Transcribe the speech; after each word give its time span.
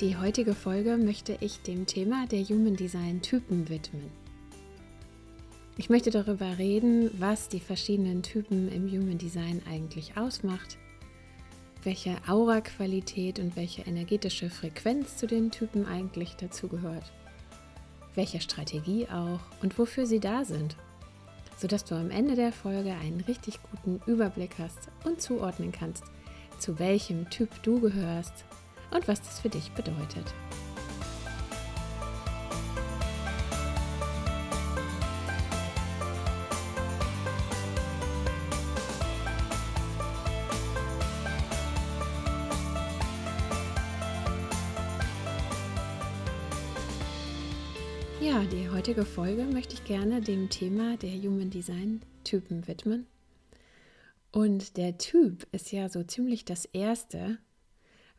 Die 0.00 0.16
heutige 0.16 0.54
Folge 0.54 0.96
möchte 0.96 1.36
ich 1.40 1.60
dem 1.62 1.84
Thema 1.84 2.24
der 2.28 2.44
Human 2.44 2.76
Design 2.76 3.20
Typen 3.20 3.68
widmen. 3.68 4.12
Ich 5.76 5.90
möchte 5.90 6.10
darüber 6.10 6.56
reden, 6.56 7.10
was 7.18 7.48
die 7.48 7.58
verschiedenen 7.58 8.22
Typen 8.22 8.70
im 8.70 8.88
Human 8.88 9.18
Design 9.18 9.60
eigentlich 9.68 10.16
ausmacht, 10.16 10.78
welche 11.82 12.16
Aura-Qualität 12.28 13.40
und 13.40 13.56
welche 13.56 13.82
energetische 13.82 14.50
Frequenz 14.50 15.16
zu 15.16 15.26
den 15.26 15.50
Typen 15.50 15.84
eigentlich 15.84 16.36
dazugehört, 16.36 17.10
welche 18.14 18.40
Strategie 18.40 19.08
auch 19.08 19.40
und 19.62 19.76
wofür 19.80 20.06
sie 20.06 20.20
da 20.20 20.44
sind, 20.44 20.76
sodass 21.56 21.84
du 21.84 21.96
am 21.96 22.12
Ende 22.12 22.36
der 22.36 22.52
Folge 22.52 22.92
einen 22.92 23.24
richtig 23.26 23.58
guten 23.68 24.00
Überblick 24.08 24.60
hast 24.60 24.90
und 25.04 25.20
zuordnen 25.20 25.72
kannst, 25.72 26.04
zu 26.60 26.78
welchem 26.78 27.28
Typ 27.30 27.50
du 27.64 27.80
gehörst 27.80 28.44
und 28.90 29.08
was 29.08 29.20
das 29.20 29.40
für 29.40 29.48
dich 29.48 29.70
bedeutet. 29.72 30.34
Ja, 48.20 48.44
die 48.44 48.68
heutige 48.68 49.04
Folge 49.04 49.44
möchte 49.44 49.74
ich 49.74 49.84
gerne 49.84 50.20
dem 50.20 50.50
Thema 50.50 50.96
der 50.96 51.10
Human 51.10 51.50
Design 51.50 52.02
Typen 52.24 52.68
widmen. 52.68 53.06
Und 54.32 54.76
der 54.76 54.98
Typ 54.98 55.46
ist 55.52 55.72
ja 55.72 55.88
so 55.88 56.02
ziemlich 56.02 56.44
das 56.44 56.66
Erste, 56.66 57.38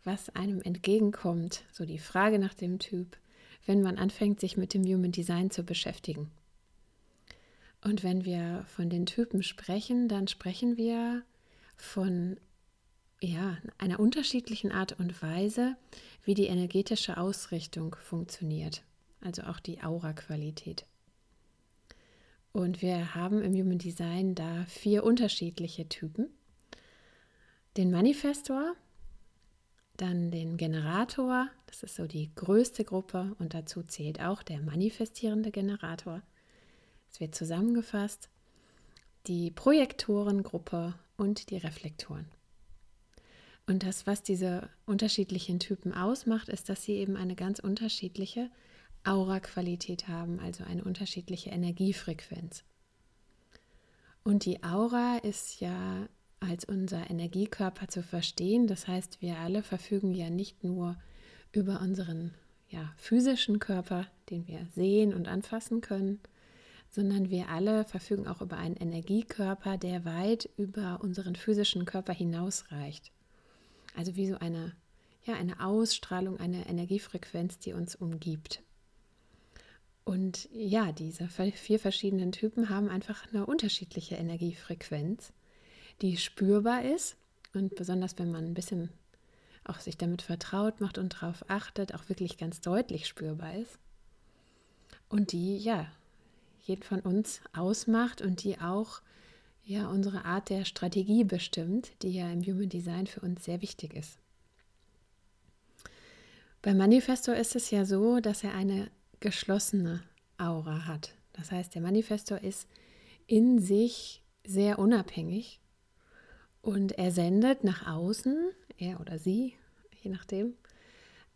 was 0.03 0.30
einem 0.30 0.61
entgegenkommt, 0.61 1.64
so 1.72 1.86
die 1.86 2.00
Frage 2.00 2.39
nach 2.39 2.53
dem 2.53 2.80
Typ, 2.80 3.17
wenn 3.66 3.81
man 3.81 3.97
anfängt, 3.97 4.39
sich 4.39 4.58
mit 4.58 4.73
dem 4.73 4.83
Human 4.83 5.11
Design 5.11 5.52
zu 5.52 5.64
beschäftigen. 5.64 6.31
Und 7.83 8.03
wenn 8.03 8.25
wir 8.25 8.66
von 8.67 8.89
den 8.89 9.06
Typen 9.06 9.44
sprechen, 9.44 10.08
dann 10.08 10.28
sprechen 10.28 10.78
wir 10.78 11.23
von 11.75 12.38
ja, 13.22 13.58
einer 13.78 14.00
unterschiedlichen 14.00 14.72
Art 14.72 15.00
und 15.00 15.22
Weise, 15.22 15.75
wie 16.24 16.34
die 16.34 16.47
energetische 16.47 17.18
Ausrichtung 17.18 17.95
funktioniert, 18.01 18.84
also 19.22 19.44
auch 19.44 19.59
die 19.59 19.81
Aura-Qualität. 19.81 20.85
Und 22.51 22.81
wir 22.81 23.13
haben 23.16 23.41
im 23.41 23.53
Human 23.53 23.78
Design 23.78 24.35
da 24.35 24.66
vier 24.66 25.03
unterschiedliche 25.03 25.88
Typen. 25.88 26.29
Den 27.78 27.91
Manifestor, 27.91 28.75
dann 30.02 30.32
den 30.32 30.58
Generator, 30.58 31.50
das 31.68 31.84
ist 31.84 31.96
so 31.96 32.08
die 32.08 32.34
größte 32.36 32.84
Gruppe 32.84 33.36
und 33.40 33.54
dazu 33.54 33.84
zählt 33.84 34.22
auch 34.22 34.44
der 34.44 34.62
manifestierende 34.62 35.52
Generator. 35.52 36.22
Es 37.12 37.20
wird 37.20 37.36
zusammengefasst, 37.36 38.30
die 39.28 39.52
Projektorengruppe 39.52 40.96
und 41.18 41.50
die 41.50 41.58
Reflektoren. 41.58 42.28
Und 43.68 43.84
das, 43.84 44.08
was 44.08 44.24
diese 44.24 44.70
unterschiedlichen 44.86 45.60
Typen 45.60 45.94
ausmacht, 45.94 46.50
ist, 46.50 46.70
dass 46.70 46.84
sie 46.84 46.94
eben 46.94 47.16
eine 47.16 47.36
ganz 47.36 47.60
unterschiedliche 47.60 48.50
Aura-Qualität 49.04 50.08
haben, 50.08 50.40
also 50.40 50.64
eine 50.64 50.84
unterschiedliche 50.84 51.52
Energiefrequenz. 51.52 52.64
Und 54.24 54.46
die 54.46 54.64
Aura 54.64 55.18
ist 55.18 55.60
ja 55.60 56.08
als 56.39 56.66
unser 56.66 57.09
Energiekörper 57.09 57.88
zu 57.88 58.03
verstehen. 58.03 58.67
Das 58.67 58.88
heißt, 58.88 59.22
wir 59.22 59.38
alle 59.39 59.63
verfügen 59.63 60.13
ja 60.13 60.29
nicht 60.29 60.63
nur 60.63 60.95
über 61.51 61.81
unseren 61.81 62.33
ja, 62.69 62.94
physischen 62.97 63.59
Körper, 63.59 64.07
den 64.29 64.47
wir 64.47 64.66
sehen 64.75 65.13
und 65.13 65.27
anfassen 65.27 65.81
können, 65.81 66.19
sondern 66.89 67.29
wir 67.29 67.50
alle 67.50 67.85
verfügen 67.85 68.27
auch 68.27 68.41
über 68.41 68.57
einen 68.57 68.75
Energiekörper, 68.75 69.77
der 69.77 70.05
weit 70.05 70.50
über 70.57 71.00
unseren 71.01 71.35
physischen 71.35 71.85
Körper 71.85 72.13
hinausreicht. 72.13 73.11
Also 73.95 74.16
wie 74.16 74.27
so 74.27 74.38
eine, 74.38 74.73
ja, 75.25 75.35
eine 75.35 75.59
Ausstrahlung, 75.63 76.39
eine 76.39 76.67
Energiefrequenz, 76.67 77.59
die 77.59 77.73
uns 77.73 77.95
umgibt. 77.95 78.61
Und 80.03 80.50
ja, 80.51 80.91
diese 80.91 81.27
vier 81.27 81.79
verschiedenen 81.79 82.31
Typen 82.31 82.69
haben 82.69 82.89
einfach 82.89 83.27
eine 83.31 83.45
unterschiedliche 83.45 84.16
Energiefrequenz 84.16 85.33
die 86.02 86.18
spürbar 86.18 86.84
ist 86.84 87.16
und 87.54 87.76
besonders 87.76 88.18
wenn 88.18 88.32
man 88.32 88.46
ein 88.46 88.54
bisschen 88.54 88.90
auch 89.64 89.80
sich 89.80 89.98
damit 89.98 90.22
vertraut 90.22 90.82
macht 90.82 90.98
und 90.98 91.14
darauf 91.14 91.50
achtet, 91.50 91.94
auch 91.94 92.10
wirklich 92.10 92.38
ganz 92.38 92.62
deutlich 92.62 93.08
spürbar 93.08 93.56
ist. 93.56 93.78
Und 95.10 95.32
die, 95.32 95.58
ja, 95.58 95.92
jeden 96.62 96.84
von 96.84 97.02
uns 97.02 97.42
ausmacht 97.54 98.22
und 98.22 98.44
die 98.44 98.60
auch 98.60 99.02
ja 99.64 99.88
unsere 99.88 100.26
Art 100.26 100.50
der 100.50 100.66
Strategie 100.66 101.24
bestimmt, 101.24 101.92
die 102.02 102.12
ja 102.12 102.31
im 102.31 102.42
Human 102.42 102.70
Design 102.70 103.08
für 103.08 103.22
uns 103.22 103.46
sehr 103.46 103.62
wichtig 103.62 103.94
ist. 103.94 104.18
Beim 106.62 106.78
Manifestor 106.78 107.36
ist 107.36 107.56
es 107.56 107.72
ja 107.72 107.86
so, 107.86 108.20
dass 108.20 108.44
er 108.44 108.54
eine 108.54 108.90
geschlossene 109.20 110.04
Aura 110.38 110.86
hat. 110.86 111.14
Das 111.34 111.52
heißt, 111.52 111.74
der 111.74 111.81
Manifestor 111.81 112.40
ist 112.40 112.68
in 113.28 113.60
sich 113.60 114.22
sehr 114.46 114.80
unabhängig 114.80 115.60
und 116.69 116.94
er 116.94 117.12
sendet 117.12 117.63
nach 117.63 117.88
außen, 117.88 118.52
er 118.78 119.00
oder 119.00 119.18
sie, 119.19 119.56
je 120.02 120.12
nachdem. 120.12 120.53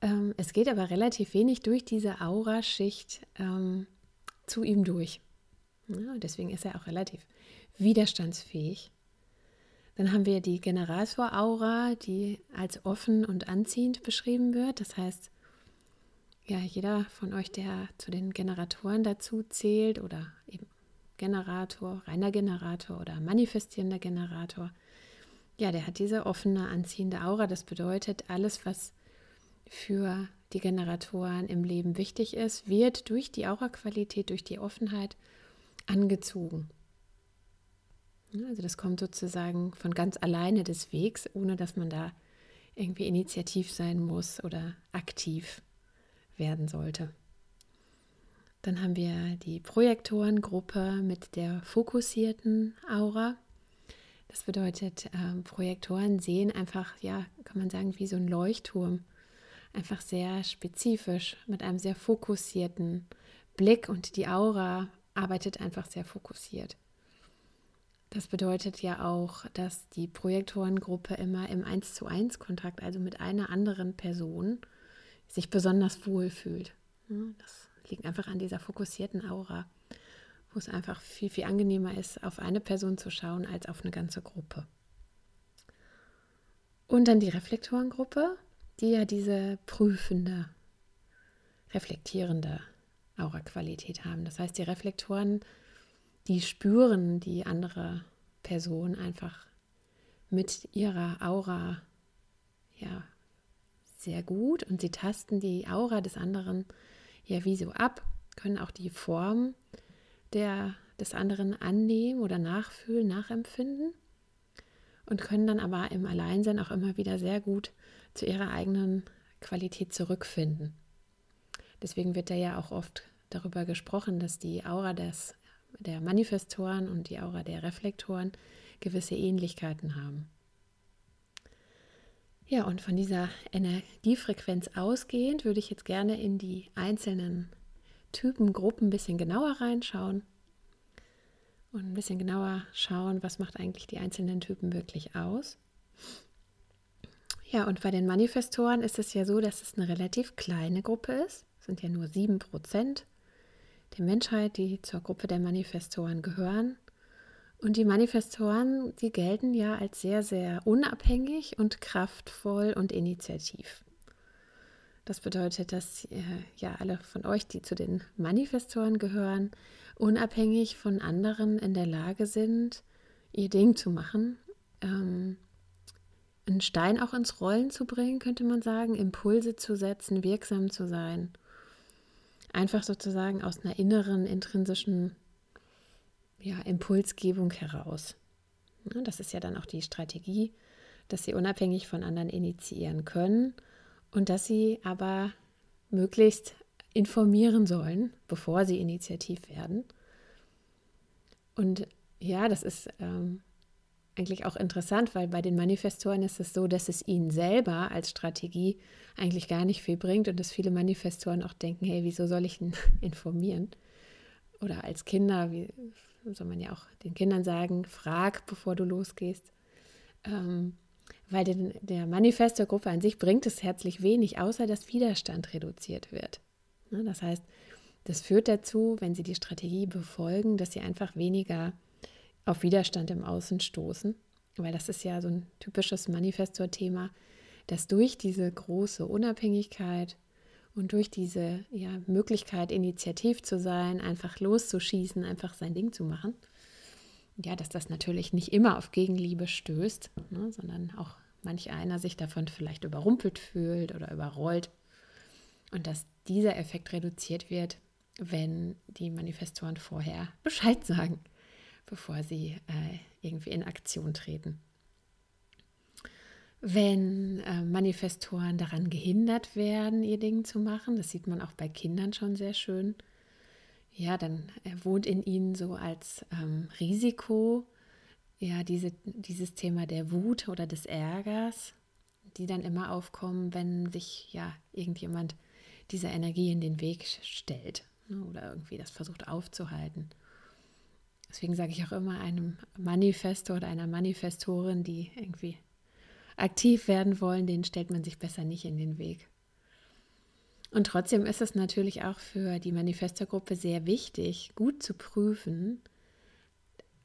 Ähm, 0.01 0.33
es 0.37 0.53
geht 0.53 0.67
aber 0.67 0.89
relativ 0.89 1.33
wenig 1.33 1.61
durch 1.61 1.83
diese 1.85 2.21
Auraschicht 2.21 3.21
ähm, 3.37 3.87
zu 4.45 4.63
ihm 4.63 4.83
durch. 4.83 5.21
Ja, 5.87 6.17
deswegen 6.17 6.49
ist 6.49 6.65
er 6.65 6.75
auch 6.75 6.87
relativ 6.87 7.25
widerstandsfähig. 7.77 8.91
Dann 9.95 10.11
haben 10.11 10.25
wir 10.25 10.41
die 10.41 10.59
Generator-Aura, 10.59 11.95
die 11.95 12.39
als 12.55 12.85
offen 12.85 13.25
und 13.25 13.47
anziehend 13.47 14.01
beschrieben 14.03 14.53
wird. 14.53 14.79
Das 14.79 14.97
heißt, 14.97 15.29
ja, 16.45 16.57
jeder 16.59 17.05
von 17.05 17.33
euch, 17.33 17.51
der 17.51 17.87
zu 17.97 18.11
den 18.11 18.31
Generatoren 18.31 19.03
dazu 19.03 19.43
zählt 19.43 19.99
oder 19.99 20.27
eben 20.47 20.65
Generator, 21.17 22.01
reiner 22.05 22.31
Generator 22.31 22.99
oder 22.99 23.19
manifestierender 23.21 23.99
Generator, 23.99 24.71
ja, 25.57 25.71
der 25.71 25.85
hat 25.87 25.99
diese 25.99 26.25
offene, 26.25 26.67
anziehende 26.67 27.21
Aura. 27.21 27.47
Das 27.47 27.63
bedeutet, 27.63 28.25
alles, 28.29 28.65
was 28.65 28.93
für 29.67 30.27
die 30.53 30.59
Generatoren 30.59 31.47
im 31.47 31.63
Leben 31.63 31.97
wichtig 31.97 32.35
ist, 32.35 32.67
wird 32.67 33.09
durch 33.09 33.31
die 33.31 33.47
Aura-Qualität, 33.47 34.29
durch 34.29 34.43
die 34.43 34.59
Offenheit 34.59 35.17
angezogen. 35.87 36.69
Also 38.49 38.61
das 38.61 38.77
kommt 38.77 38.99
sozusagen 38.99 39.73
von 39.73 39.93
ganz 39.93 40.17
alleine 40.19 40.63
des 40.63 40.91
Wegs, 40.91 41.29
ohne 41.33 41.55
dass 41.55 41.75
man 41.75 41.89
da 41.89 42.11
irgendwie 42.75 43.07
initiativ 43.07 43.71
sein 43.71 43.99
muss 43.99 44.43
oder 44.43 44.75
aktiv 44.91 45.61
werden 46.35 46.67
sollte. 46.67 47.13
Dann 48.63 48.81
haben 48.81 48.95
wir 48.95 49.35
die 49.45 49.59
Projektorengruppe 49.59 51.01
mit 51.03 51.35
der 51.35 51.61
fokussierten 51.63 52.73
Aura. 52.89 53.35
Das 54.33 54.41
bedeutet, 54.41 55.11
ähm, 55.13 55.43
Projektoren 55.43 56.17
sehen 56.17 56.51
einfach, 56.51 56.97
ja, 57.01 57.23
kann 57.43 57.59
man 57.59 57.69
sagen, 57.69 57.93
wie 57.99 58.07
so 58.07 58.15
ein 58.15 58.27
Leuchtturm. 58.27 59.03
Einfach 59.73 60.01
sehr 60.01 60.43
spezifisch, 60.43 61.37
mit 61.45 61.61
einem 61.61 61.77
sehr 61.77 61.93
fokussierten 61.93 63.05
Blick 63.55 63.89
und 63.89 64.15
die 64.15 64.27
Aura 64.27 64.87
arbeitet 65.13 65.61
einfach 65.61 65.85
sehr 65.85 66.03
fokussiert. 66.03 66.77
Das 68.09 68.25
bedeutet 68.25 68.81
ja 68.81 69.05
auch, 69.05 69.45
dass 69.53 69.87
die 69.89 70.07
Projektorengruppe 70.07 71.13
immer 71.13 71.47
im 71.49 71.63
1 71.63 71.93
zu 71.93 72.07
1 72.07 72.39
Kontakt, 72.39 72.81
also 72.81 72.99
mit 72.99 73.21
einer 73.21 73.51
anderen 73.51 73.93
Person, 73.93 74.57
sich 75.27 75.51
besonders 75.51 76.07
wohl 76.07 76.31
fühlt. 76.31 76.73
Das 77.37 77.69
liegt 77.91 78.03
einfach 78.03 78.25
an 78.25 78.39
dieser 78.39 78.57
fokussierten 78.57 79.29
Aura 79.29 79.67
wo 80.53 80.59
es 80.59 80.69
einfach 80.69 81.01
viel, 81.01 81.29
viel 81.29 81.45
angenehmer 81.45 81.97
ist, 81.97 82.23
auf 82.23 82.39
eine 82.39 82.59
Person 82.59 82.97
zu 82.97 83.09
schauen 83.09 83.45
als 83.45 83.67
auf 83.67 83.81
eine 83.81 83.91
ganze 83.91 84.21
Gruppe. 84.21 84.65
Und 86.87 87.07
dann 87.07 87.19
die 87.19 87.29
Reflektorengruppe, 87.29 88.37
die 88.79 88.91
ja 88.91 89.05
diese 89.05 89.57
prüfende, 89.65 90.49
reflektierende 91.73 92.59
Aura-Qualität 93.17 94.05
haben. 94.05 94.25
Das 94.25 94.39
heißt, 94.39 94.57
die 94.57 94.63
Reflektoren, 94.63 95.41
die 96.27 96.41
spüren 96.41 97.19
die 97.19 97.45
andere 97.45 98.03
Person 98.43 98.95
einfach 98.95 99.45
mit 100.29 100.67
ihrer 100.73 101.17
Aura 101.21 101.81
ja 102.75 103.03
sehr 103.97 104.23
gut 104.23 104.63
und 104.63 104.81
sie 104.81 104.91
tasten 104.91 105.39
die 105.39 105.67
Aura 105.67 106.01
des 106.01 106.17
anderen 106.17 106.65
ja 107.25 107.45
wie 107.45 107.55
so 107.55 107.71
ab, 107.71 108.01
können 108.35 108.57
auch 108.57 108.71
die 108.71 108.89
Form 108.89 109.53
der, 110.33 110.75
des 110.99 111.13
anderen 111.13 111.59
annehmen 111.61 112.21
oder 112.21 112.37
nachfühlen, 112.37 113.07
nachempfinden 113.07 113.93
und 115.05 115.21
können 115.21 115.47
dann 115.47 115.59
aber 115.59 115.91
im 115.91 116.05
Alleinsein 116.05 116.59
auch 116.59 116.71
immer 116.71 116.97
wieder 116.97 117.19
sehr 117.19 117.41
gut 117.41 117.71
zu 118.13 118.25
ihrer 118.25 118.51
eigenen 118.51 119.03
Qualität 119.41 119.93
zurückfinden. 119.93 120.73
Deswegen 121.81 122.15
wird 122.15 122.29
da 122.29 122.35
ja 122.35 122.57
auch 122.57 122.71
oft 122.71 123.03
darüber 123.29 123.65
gesprochen, 123.65 124.19
dass 124.19 124.39
die 124.39 124.65
Aura 124.65 124.93
des, 124.93 125.35
der 125.79 125.99
Manifestoren 125.99 126.87
und 126.87 127.09
die 127.09 127.19
Aura 127.19 127.43
der 127.43 127.63
Reflektoren 127.63 128.31
gewisse 128.79 129.15
Ähnlichkeiten 129.15 129.95
haben. 129.95 130.29
Ja, 132.47 132.65
und 132.65 132.81
von 132.81 132.95
dieser 132.95 133.29
Energiefrequenz 133.51 134.69
ausgehend 134.75 135.45
würde 135.45 135.59
ich 135.59 135.69
jetzt 135.69 135.85
gerne 135.85 136.21
in 136.21 136.37
die 136.37 136.69
einzelnen 136.75 137.49
Typengruppen 138.13 138.87
ein 138.87 138.89
bisschen 138.89 139.17
genauer 139.17 139.57
reinschauen 139.59 140.23
und 141.73 141.81
ein 141.81 141.93
bisschen 141.93 142.19
genauer 142.19 142.65
schauen, 142.71 143.21
was 143.21 143.39
macht 143.39 143.59
eigentlich 143.59 143.87
die 143.87 143.97
einzelnen 143.97 144.39
Typen 144.39 144.71
wirklich 144.71 145.15
aus. 145.15 145.57
Ja, 147.49 147.67
und 147.67 147.81
bei 147.81 147.91
den 147.91 148.07
Manifestoren 148.07 148.81
ist 148.81 148.97
es 148.97 149.13
ja 149.13 149.25
so, 149.25 149.41
dass 149.41 149.61
es 149.61 149.75
eine 149.75 149.87
relativ 149.87 150.35
kleine 150.35 150.81
Gruppe 150.81 151.11
ist. 151.11 151.45
Es 151.59 151.65
sind 151.65 151.81
ja 151.81 151.89
nur 151.89 152.07
sieben 152.07 152.39
Prozent 152.39 153.05
der 153.97 154.05
Menschheit, 154.05 154.57
die 154.57 154.81
zur 154.81 155.01
Gruppe 155.01 155.27
der 155.27 155.39
Manifestoren 155.39 156.21
gehören. 156.21 156.77
Und 157.59 157.77
die 157.77 157.85
Manifestoren, 157.85 158.95
die 158.97 159.11
gelten 159.11 159.53
ja 159.53 159.75
als 159.75 160.01
sehr, 160.01 160.23
sehr 160.23 160.61
unabhängig 160.65 161.59
und 161.59 161.79
kraftvoll 161.79 162.73
und 162.73 162.91
initiativ. 162.91 163.83
Das 165.05 165.19
bedeutet, 165.19 165.73
dass 165.73 166.05
äh, 166.05 166.21
ja 166.57 166.75
alle 166.79 166.97
von 166.97 167.25
euch, 167.25 167.45
die 167.47 167.61
zu 167.61 167.75
den 167.75 168.01
Manifestoren 168.15 168.99
gehören, 168.99 169.51
unabhängig 169.95 170.77
von 170.77 171.01
anderen 171.01 171.59
in 171.59 171.73
der 171.73 171.85
Lage 171.85 172.25
sind, 172.25 172.83
ihr 173.33 173.49
Ding 173.49 173.75
zu 173.75 173.91
machen, 173.91 174.37
ähm, 174.81 175.37
einen 176.47 176.61
Stein 176.61 176.99
auch 176.99 177.13
ins 177.13 177.41
Rollen 177.41 177.69
zu 177.69 177.85
bringen, 177.85 178.19
könnte 178.19 178.43
man 178.43 178.61
sagen, 178.61 178.95
Impulse 178.95 179.55
zu 179.55 179.75
setzen, 179.75 180.23
wirksam 180.23 180.71
zu 180.71 180.87
sein. 180.87 181.31
Einfach 182.53 182.83
sozusagen 182.83 183.43
aus 183.43 183.63
einer 183.63 183.79
inneren, 183.79 184.25
intrinsischen 184.25 185.15
ja, 186.39 186.59
Impulsgebung 186.61 187.51
heraus. 187.51 188.15
Das 188.85 189.19
ist 189.19 189.33
ja 189.33 189.39
dann 189.39 189.57
auch 189.57 189.65
die 189.65 189.81
Strategie, 189.81 190.53
dass 191.07 191.23
sie 191.23 191.33
unabhängig 191.33 191.87
von 191.87 192.03
anderen 192.03 192.29
initiieren 192.29 193.05
können 193.05 193.53
und 194.13 194.29
dass 194.29 194.45
sie 194.45 194.79
aber 194.83 195.33
möglichst 195.89 196.55
informieren 196.93 197.65
sollen, 197.65 198.13
bevor 198.27 198.65
sie 198.65 198.79
initiativ 198.79 199.39
werden. 199.49 199.83
Und 201.55 201.87
ja, 202.19 202.47
das 202.47 202.63
ist 202.63 202.89
ähm, 202.99 203.41
eigentlich 204.15 204.45
auch 204.45 204.55
interessant, 204.55 205.15
weil 205.15 205.27
bei 205.27 205.41
den 205.41 205.55
Manifestoren 205.55 206.21
ist 206.21 206.39
es 206.39 206.53
so, 206.53 206.67
dass 206.67 206.89
es 206.89 207.07
ihnen 207.07 207.31
selber 207.31 207.91
als 207.91 208.11
Strategie 208.11 208.77
eigentlich 209.17 209.47
gar 209.47 209.65
nicht 209.65 209.81
viel 209.81 209.97
bringt 209.97 210.27
und 210.27 210.39
dass 210.39 210.51
viele 210.51 210.71
Manifestoren 210.71 211.43
auch 211.43 211.53
denken, 211.53 211.85
hey, 211.85 212.03
wieso 212.03 212.27
soll 212.27 212.45
ich 212.45 212.59
denn 212.59 212.73
informieren? 213.01 213.71
Oder 214.61 214.83
als 214.83 215.05
Kinder, 215.05 215.51
wie 215.51 215.73
soll 216.31 216.47
man 216.47 216.61
ja 216.61 216.71
auch 216.71 216.85
den 217.03 217.15
Kindern 217.15 217.43
sagen, 217.43 217.85
frag, 217.85 218.45
bevor 218.45 218.75
du 218.75 218.85
losgehst. 218.85 219.51
Ähm, 220.23 220.77
weil 221.29 221.43
den, 221.43 221.73
der 221.81 222.05
Manifestorgruppe 222.05 222.89
an 222.89 223.01
sich 223.01 223.17
bringt 223.17 223.45
es 223.45 223.63
herzlich 223.63 224.01
wenig, 224.01 224.39
außer 224.39 224.67
dass 224.67 224.87
Widerstand 224.93 225.53
reduziert 225.53 226.11
wird. 226.11 226.41
Ne, 226.91 227.03
das 227.03 227.21
heißt, 227.21 227.43
das 228.05 228.21
führt 228.21 228.47
dazu, 228.47 228.97
wenn 228.99 229.15
sie 229.15 229.23
die 229.23 229.35
Strategie 229.35 229.85
befolgen, 229.85 230.57
dass 230.57 230.73
sie 230.73 230.81
einfach 230.81 231.15
weniger 231.15 231.73
auf 232.45 232.63
Widerstand 232.63 233.09
im 233.11 233.23
Außen 233.23 233.59
stoßen, 233.59 234.15
weil 234.57 234.73
das 234.73 234.89
ist 234.89 235.03
ja 235.03 235.21
so 235.21 235.29
ein 235.29 235.47
typisches 235.59 236.07
Manifestor-Thema, 236.07 237.11
dass 237.67 237.87
durch 237.87 238.17
diese 238.17 238.51
große 238.51 239.05
Unabhängigkeit 239.05 240.17
und 240.75 240.91
durch 240.91 241.09
diese 241.09 241.65
ja, 241.71 242.01
Möglichkeit, 242.07 242.71
initiativ 242.71 243.41
zu 243.41 243.59
sein, 243.59 244.01
einfach 244.01 244.39
loszuschießen, 244.39 245.23
einfach 245.23 245.53
sein 245.53 245.73
Ding 245.73 245.93
zu 245.93 246.03
machen, 246.03 246.35
ja, 247.37 247.55
dass 247.55 247.69
das 247.69 247.89
natürlich 247.89 248.33
nicht 248.33 248.53
immer 248.53 248.77
auf 248.77 248.91
Gegenliebe 248.91 249.47
stößt, 249.47 250.11
ne, 250.29 250.51
sondern 250.51 250.91
auch 250.97 251.15
manch 251.41 251.71
einer 251.71 251.99
sich 251.99 252.15
davon 252.15 252.47
vielleicht 252.47 252.83
überrumpelt 252.83 253.39
fühlt 253.39 253.93
oder 253.95 254.11
überrollt. 254.11 254.69
Und 255.71 255.87
dass 255.87 256.05
dieser 256.27 256.55
Effekt 256.57 256.93
reduziert 256.93 257.49
wird, 257.49 257.77
wenn 258.19 258.75
die 258.87 259.09
Manifestoren 259.09 259.77
vorher 259.77 260.29
Bescheid 260.43 260.85
sagen, 260.85 261.19
bevor 261.85 262.23
sie 262.23 262.57
äh, 262.67 262.99
irgendwie 263.21 263.51
in 263.51 263.63
Aktion 263.63 264.13
treten. 264.13 264.59
Wenn 266.61 267.41
äh, 267.41 267.61
Manifestoren 267.61 268.57
daran 268.57 268.89
gehindert 268.89 269.55
werden, 269.55 270.03
ihr 270.03 270.17
Ding 270.17 270.45
zu 270.45 270.59
machen, 270.59 270.95
das 270.95 271.09
sieht 271.09 271.27
man 271.27 271.41
auch 271.41 271.51
bei 271.51 271.67
Kindern 271.67 272.13
schon 272.13 272.37
sehr 272.37 272.53
schön, 272.53 272.95
ja, 273.95 274.17
dann 274.17 274.51
wohnt 274.83 275.05
in 275.05 275.23
ihnen 275.23 275.55
so 275.55 275.75
als 275.75 276.25
ähm, 276.31 276.69
Risiko 276.79 277.65
ja 278.39 278.63
diese, 278.63 278.91
dieses 279.05 279.55
Thema 279.55 279.85
der 279.85 280.11
Wut 280.11 280.47
oder 280.47 280.67
des 280.67 280.85
Ärgers, 280.85 281.73
die 282.37 282.45
dann 282.45 282.61
immer 282.61 282.91
aufkommen, 282.91 283.53
wenn 283.53 283.91
sich 283.91 284.33
ja 284.33 284.53
irgendjemand 284.71 285.35
dieser 285.91 286.09
Energie 286.09 286.51
in 286.51 286.61
den 286.61 286.81
Weg 286.81 287.05
stellt 287.21 287.85
ne, 288.07 288.23
oder 288.23 288.49
irgendwie 288.49 288.77
das 288.77 288.89
versucht 288.89 289.27
aufzuhalten. 289.27 290.09
Deswegen 291.29 291.55
sage 291.55 291.71
ich 291.71 291.83
auch 291.85 291.91
immer 291.91 292.19
einem 292.19 292.57
Manifestor 292.77 293.57
oder 293.57 293.67
einer 293.67 293.87
Manifestorin, 293.87 294.83
die 294.83 295.11
irgendwie 295.15 295.57
aktiv 296.37 296.87
werden 296.87 297.21
wollen, 297.21 297.47
den 297.47 297.63
stellt 297.63 297.91
man 297.91 298.03
sich 298.03 298.19
besser 298.19 298.43
nicht 298.43 298.65
in 298.65 298.77
den 298.77 298.97
Weg. 298.97 299.29
Und 300.73 300.87
trotzdem 300.87 301.25
ist 301.25 301.41
es 301.41 301.53
natürlich 301.53 302.03
auch 302.03 302.17
für 302.17 302.57
die 302.57 302.71
Manifestorgruppe 302.71 303.55
sehr 303.55 303.85
wichtig, 303.85 304.53
gut 304.55 304.81
zu 304.81 304.95
prüfen, 304.95 305.81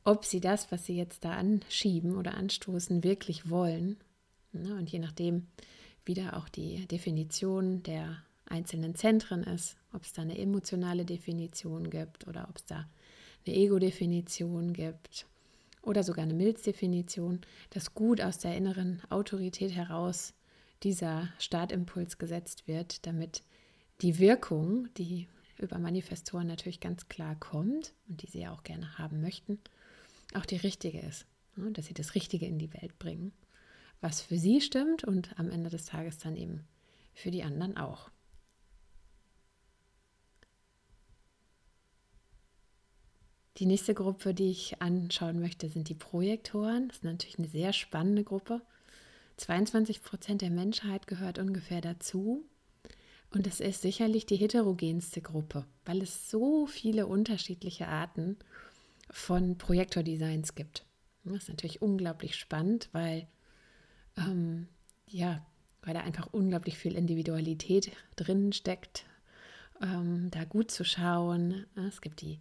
ob 0.04 0.24
sie 0.24 0.40
das, 0.40 0.72
was 0.72 0.86
sie 0.86 0.96
jetzt 0.96 1.24
da 1.26 1.32
anschieben 1.32 2.16
oder 2.16 2.32
anstoßen, 2.34 3.04
wirklich 3.04 3.50
wollen. 3.50 3.98
Ne, 4.52 4.74
und 4.74 4.90
je 4.90 4.98
nachdem, 4.98 5.48
wie 6.06 6.14
da 6.14 6.32
auch 6.32 6.48
die 6.48 6.86
Definition 6.86 7.82
der 7.82 8.16
einzelnen 8.46 8.94
Zentren 8.94 9.44
ist, 9.44 9.76
ob 9.92 10.02
es 10.02 10.14
da 10.14 10.22
eine 10.22 10.38
emotionale 10.38 11.04
Definition 11.04 11.90
gibt 11.90 12.26
oder 12.26 12.46
ob 12.48 12.56
es 12.56 12.64
da 12.64 12.88
eine 13.46 13.54
Ego-Definition 13.54 14.72
gibt 14.72 15.26
oder 15.82 16.02
sogar 16.02 16.22
eine 16.22 16.32
Milz-Definition, 16.32 17.42
dass 17.68 17.92
gut 17.92 18.22
aus 18.22 18.38
der 18.38 18.56
inneren 18.56 19.02
Autorität 19.10 19.74
heraus 19.74 20.32
dieser 20.82 21.28
Startimpuls 21.38 22.16
gesetzt 22.16 22.66
wird, 22.66 23.06
damit 23.06 23.42
die 24.00 24.18
Wirkung, 24.18 24.92
die 24.94 25.28
über 25.58 25.78
Manifestoren 25.78 26.46
natürlich 26.46 26.80
ganz 26.80 27.08
klar 27.08 27.34
kommt 27.36 27.92
und 28.08 28.22
die 28.22 28.28
sie 28.28 28.40
ja 28.40 28.52
auch 28.52 28.62
gerne 28.62 28.96
haben 28.98 29.20
möchten, 29.20 29.58
auch 30.34 30.46
die 30.46 30.56
richtige 30.56 31.00
ist. 31.00 31.26
Ne? 31.56 31.72
Dass 31.72 31.86
sie 31.86 31.94
das 31.94 32.14
Richtige 32.14 32.46
in 32.46 32.58
die 32.58 32.72
Welt 32.74 32.98
bringen, 32.98 33.32
was 34.00 34.20
für 34.20 34.38
sie 34.38 34.60
stimmt 34.60 35.04
und 35.04 35.38
am 35.38 35.50
Ende 35.50 35.70
des 35.70 35.86
Tages 35.86 36.18
dann 36.18 36.36
eben 36.36 36.66
für 37.14 37.30
die 37.30 37.42
anderen 37.42 37.76
auch. 37.76 38.10
Die 43.56 43.66
nächste 43.66 43.92
Gruppe, 43.92 44.34
die 44.34 44.50
ich 44.50 44.80
anschauen 44.80 45.40
möchte, 45.40 45.68
sind 45.68 45.88
die 45.88 45.96
Projektoren. 45.96 46.86
Das 46.86 46.98
ist 46.98 47.04
natürlich 47.04 47.38
eine 47.38 47.48
sehr 47.48 47.72
spannende 47.72 48.22
Gruppe. 48.22 48.62
22 49.38 50.04
Prozent 50.04 50.42
der 50.42 50.50
Menschheit 50.50 51.08
gehört 51.08 51.40
ungefähr 51.40 51.80
dazu. 51.80 52.44
Und 53.30 53.46
es 53.46 53.60
ist 53.60 53.82
sicherlich 53.82 54.24
die 54.26 54.36
heterogenste 54.36 55.20
Gruppe, 55.20 55.66
weil 55.84 56.02
es 56.02 56.30
so 56.30 56.66
viele 56.66 57.06
unterschiedliche 57.06 57.88
Arten 57.88 58.38
von 59.10 59.58
Projektordesigns 59.58 60.54
gibt. 60.54 60.86
Das 61.24 61.42
ist 61.42 61.48
natürlich 61.48 61.82
unglaublich 61.82 62.36
spannend, 62.36 62.88
weil 62.92 63.26
ähm, 64.16 64.68
ja, 65.06 65.44
weil 65.82 65.94
da 65.94 66.00
einfach 66.00 66.28
unglaublich 66.32 66.76
viel 66.78 66.94
Individualität 66.94 67.92
drin 68.16 68.52
steckt, 68.52 69.04
ähm, 69.80 70.30
da 70.30 70.44
gut 70.44 70.70
zu 70.70 70.84
schauen. 70.84 71.66
Es 71.76 72.00
gibt 72.00 72.20
die 72.20 72.40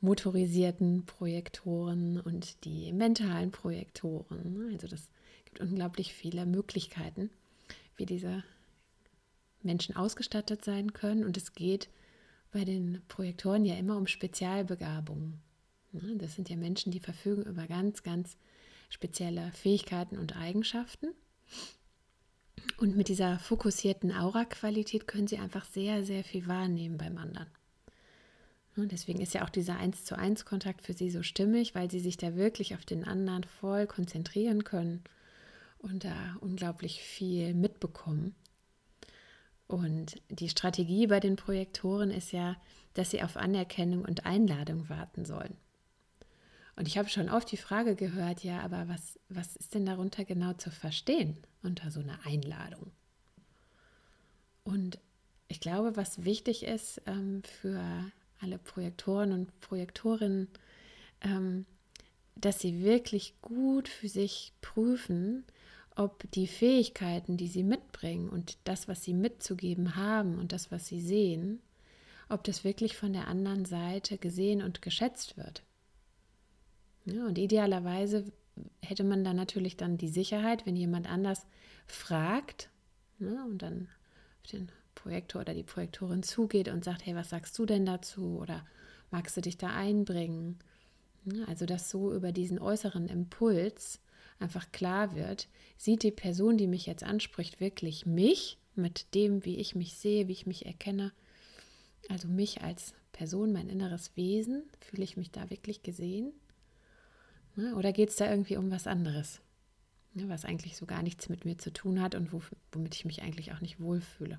motorisierten 0.00 1.06
Projektoren 1.06 2.20
und 2.20 2.64
die 2.64 2.92
mentalen 2.92 3.50
Projektoren. 3.50 4.70
Also 4.72 4.86
das 4.86 5.08
gibt 5.44 5.60
unglaublich 5.60 6.12
viele 6.12 6.46
Möglichkeiten, 6.46 7.30
wie 7.96 8.06
diese 8.06 8.42
Menschen 9.64 9.96
ausgestattet 9.96 10.64
sein 10.64 10.92
können. 10.92 11.24
Und 11.24 11.36
es 11.36 11.52
geht 11.52 11.88
bei 12.52 12.64
den 12.64 13.02
Projektoren 13.08 13.64
ja 13.64 13.74
immer 13.74 13.96
um 13.96 14.06
Spezialbegabungen. 14.06 15.40
Das 15.92 16.34
sind 16.34 16.48
ja 16.48 16.56
Menschen, 16.56 16.92
die 16.92 17.00
verfügen 17.00 17.42
über 17.44 17.66
ganz, 17.66 18.02
ganz 18.02 18.36
spezielle 18.90 19.52
Fähigkeiten 19.52 20.18
und 20.18 20.36
Eigenschaften. 20.36 21.08
Und 22.78 22.96
mit 22.96 23.08
dieser 23.08 23.38
fokussierten 23.38 24.12
Aura-Qualität 24.12 25.06
können 25.06 25.26
sie 25.26 25.38
einfach 25.38 25.64
sehr, 25.64 26.04
sehr 26.04 26.24
viel 26.24 26.46
wahrnehmen 26.46 26.96
beim 26.96 27.18
anderen. 27.18 27.48
Und 28.76 28.90
deswegen 28.90 29.20
ist 29.20 29.34
ja 29.34 29.44
auch 29.44 29.50
dieser 29.50 29.76
1 29.76 30.04
zu 30.04 30.18
1 30.18 30.44
Kontakt 30.44 30.82
für 30.82 30.94
sie 30.94 31.10
so 31.10 31.22
stimmig, 31.22 31.74
weil 31.74 31.90
sie 31.90 32.00
sich 32.00 32.16
da 32.16 32.34
wirklich 32.34 32.74
auf 32.74 32.84
den 32.84 33.04
anderen 33.04 33.44
voll 33.44 33.86
konzentrieren 33.86 34.64
können 34.64 35.04
und 35.78 36.04
da 36.04 36.36
unglaublich 36.40 37.00
viel 37.00 37.54
mitbekommen. 37.54 38.34
Und 39.66 40.20
die 40.28 40.48
Strategie 40.48 41.06
bei 41.06 41.20
den 41.20 41.36
Projektoren 41.36 42.10
ist 42.10 42.32
ja, 42.32 42.56
dass 42.94 43.10
sie 43.10 43.22
auf 43.22 43.36
Anerkennung 43.36 44.04
und 44.04 44.26
Einladung 44.26 44.88
warten 44.88 45.24
sollen. 45.24 45.56
Und 46.76 46.88
ich 46.88 46.98
habe 46.98 47.08
schon 47.08 47.28
oft 47.28 47.50
die 47.50 47.56
Frage 47.56 47.94
gehört, 47.94 48.42
ja, 48.42 48.60
aber 48.60 48.88
was, 48.88 49.18
was 49.28 49.56
ist 49.56 49.74
denn 49.74 49.86
darunter 49.86 50.24
genau 50.24 50.54
zu 50.54 50.70
verstehen 50.70 51.38
unter 51.62 51.90
so 51.90 52.00
einer 52.00 52.18
Einladung? 52.26 52.90
Und 54.64 54.98
ich 55.48 55.60
glaube, 55.60 55.96
was 55.96 56.24
wichtig 56.24 56.64
ist 56.64 57.00
ähm, 57.06 57.42
für 57.44 57.80
alle 58.40 58.58
Projektoren 58.58 59.32
und 59.32 59.60
Projektorinnen, 59.60 60.48
ähm, 61.20 61.66
dass 62.34 62.60
sie 62.60 62.82
wirklich 62.82 63.34
gut 63.40 63.88
für 63.88 64.08
sich 64.08 64.52
prüfen, 64.60 65.44
ob 65.96 66.30
die 66.32 66.46
Fähigkeiten, 66.46 67.36
die 67.36 67.48
sie 67.48 67.62
mitbringen 67.62 68.28
und 68.28 68.58
das, 68.64 68.88
was 68.88 69.02
sie 69.04 69.14
mitzugeben 69.14 69.96
haben 69.96 70.38
und 70.38 70.52
das, 70.52 70.70
was 70.70 70.86
sie 70.86 71.00
sehen, 71.00 71.60
ob 72.28 72.42
das 72.44 72.64
wirklich 72.64 72.96
von 72.96 73.12
der 73.12 73.28
anderen 73.28 73.64
Seite 73.64 74.18
gesehen 74.18 74.62
und 74.62 74.82
geschätzt 74.82 75.36
wird. 75.36 75.62
Ja, 77.04 77.26
und 77.26 77.38
idealerweise 77.38 78.32
hätte 78.82 79.04
man 79.04 79.24
dann 79.24 79.36
natürlich 79.36 79.76
dann 79.76 79.98
die 79.98 80.08
Sicherheit, 80.08 80.66
wenn 80.66 80.76
jemand 80.76 81.08
anders 81.08 81.46
fragt 81.86 82.70
ne, 83.18 83.44
und 83.44 83.62
dann 83.62 83.88
auf 84.42 84.50
den 84.50 84.70
Projektor 84.94 85.42
oder 85.42 85.54
die 85.54 85.62
Projektorin 85.62 86.22
zugeht 86.22 86.68
und 86.68 86.84
sagt, 86.84 87.04
hey, 87.04 87.14
was 87.14 87.30
sagst 87.30 87.58
du 87.58 87.66
denn 87.66 87.84
dazu? 87.84 88.38
Oder 88.38 88.64
magst 89.10 89.36
du 89.36 89.40
dich 89.40 89.58
da 89.58 89.68
einbringen? 89.68 90.58
Also 91.46 91.66
dass 91.66 91.90
so 91.90 92.12
über 92.12 92.32
diesen 92.32 92.58
äußeren 92.58 93.08
Impuls 93.08 94.00
einfach 94.44 94.70
klar 94.70 95.14
wird, 95.14 95.48
sieht 95.78 96.02
die 96.02 96.10
Person, 96.10 96.56
die 96.56 96.66
mich 96.66 96.86
jetzt 96.86 97.02
anspricht, 97.02 97.60
wirklich 97.60 98.06
mich 98.06 98.58
mit 98.76 99.14
dem, 99.14 99.44
wie 99.44 99.56
ich 99.56 99.74
mich 99.74 99.94
sehe, 99.94 100.28
wie 100.28 100.32
ich 100.32 100.46
mich 100.46 100.66
erkenne, 100.66 101.12
also 102.08 102.28
mich 102.28 102.62
als 102.62 102.94
Person, 103.12 103.52
mein 103.52 103.70
inneres 103.70 104.14
Wesen, 104.16 104.64
fühle 104.80 105.02
ich 105.04 105.16
mich 105.16 105.30
da 105.30 105.48
wirklich 105.48 105.82
gesehen? 105.82 106.32
Ne? 107.56 107.74
Oder 107.76 107.92
geht 107.92 108.10
es 108.10 108.16
da 108.16 108.30
irgendwie 108.30 108.56
um 108.56 108.70
was 108.70 108.86
anderes, 108.86 109.40
ne? 110.12 110.28
was 110.28 110.44
eigentlich 110.44 110.76
so 110.76 110.84
gar 110.84 111.02
nichts 111.02 111.28
mit 111.28 111.44
mir 111.44 111.56
zu 111.56 111.72
tun 111.72 112.02
hat 112.02 112.14
und 112.14 112.32
womit 112.72 112.94
ich 112.94 113.04
mich 113.04 113.22
eigentlich 113.22 113.52
auch 113.52 113.60
nicht 113.60 113.80
wohlfühle? 113.80 114.38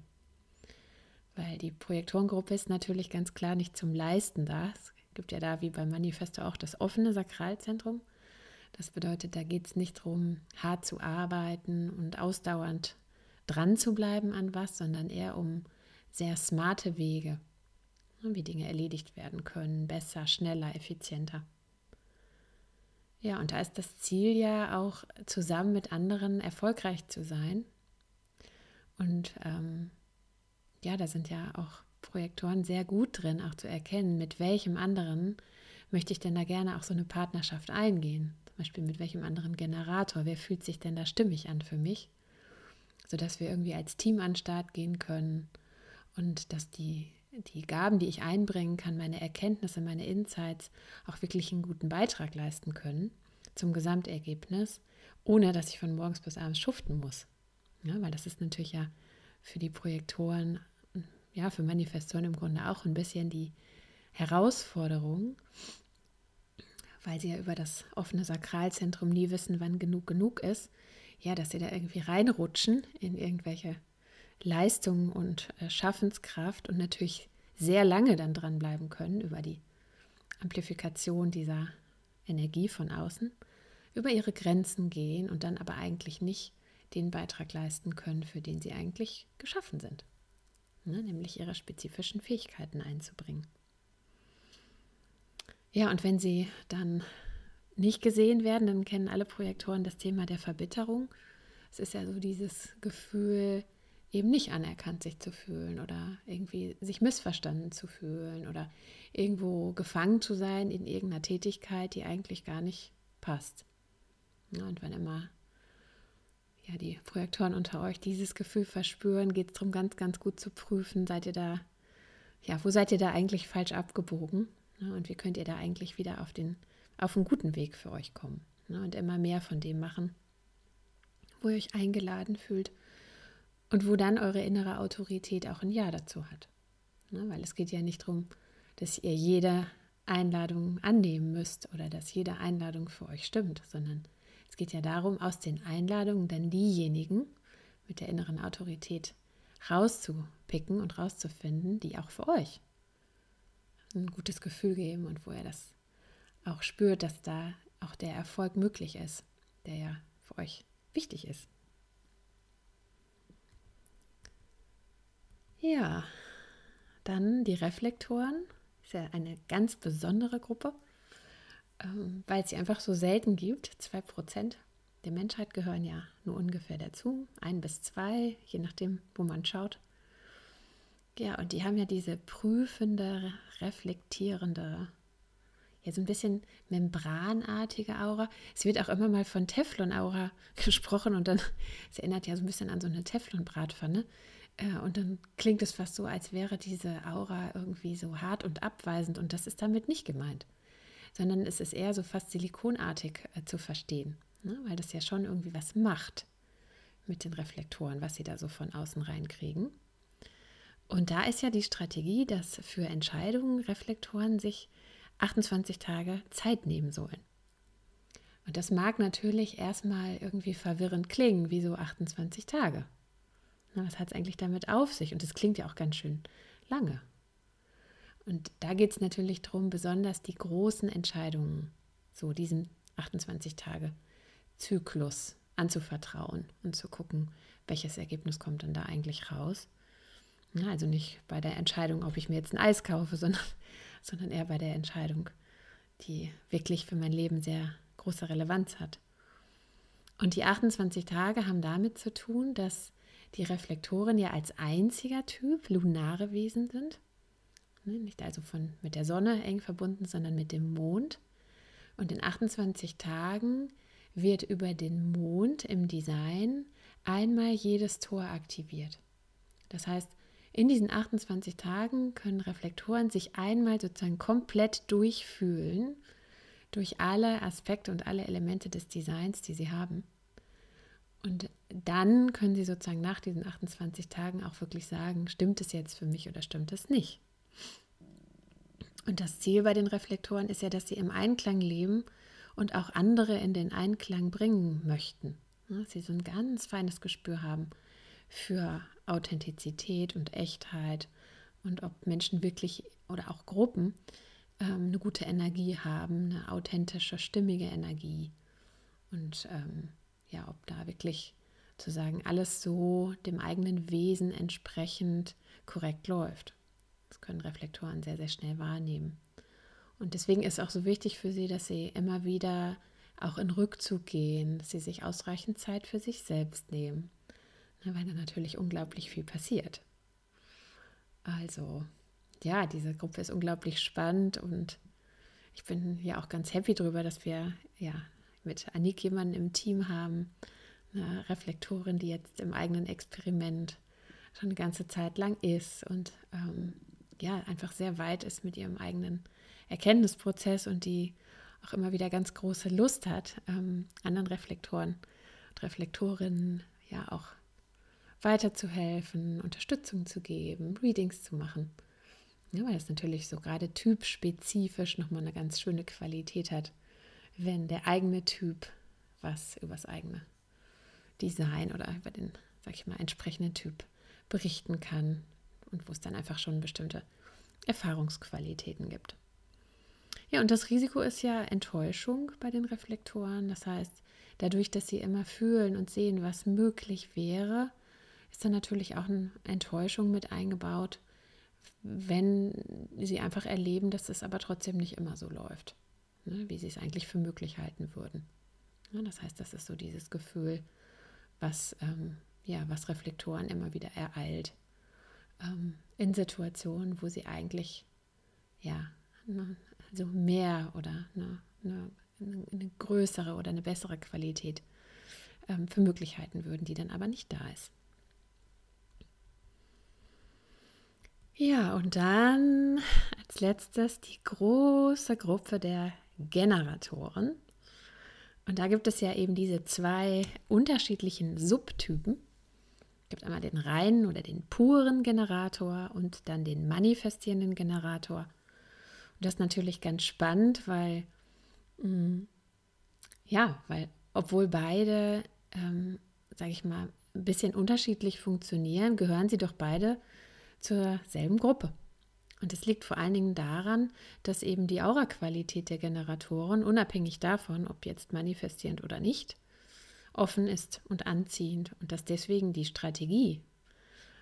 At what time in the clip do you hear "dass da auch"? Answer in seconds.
157.03-157.95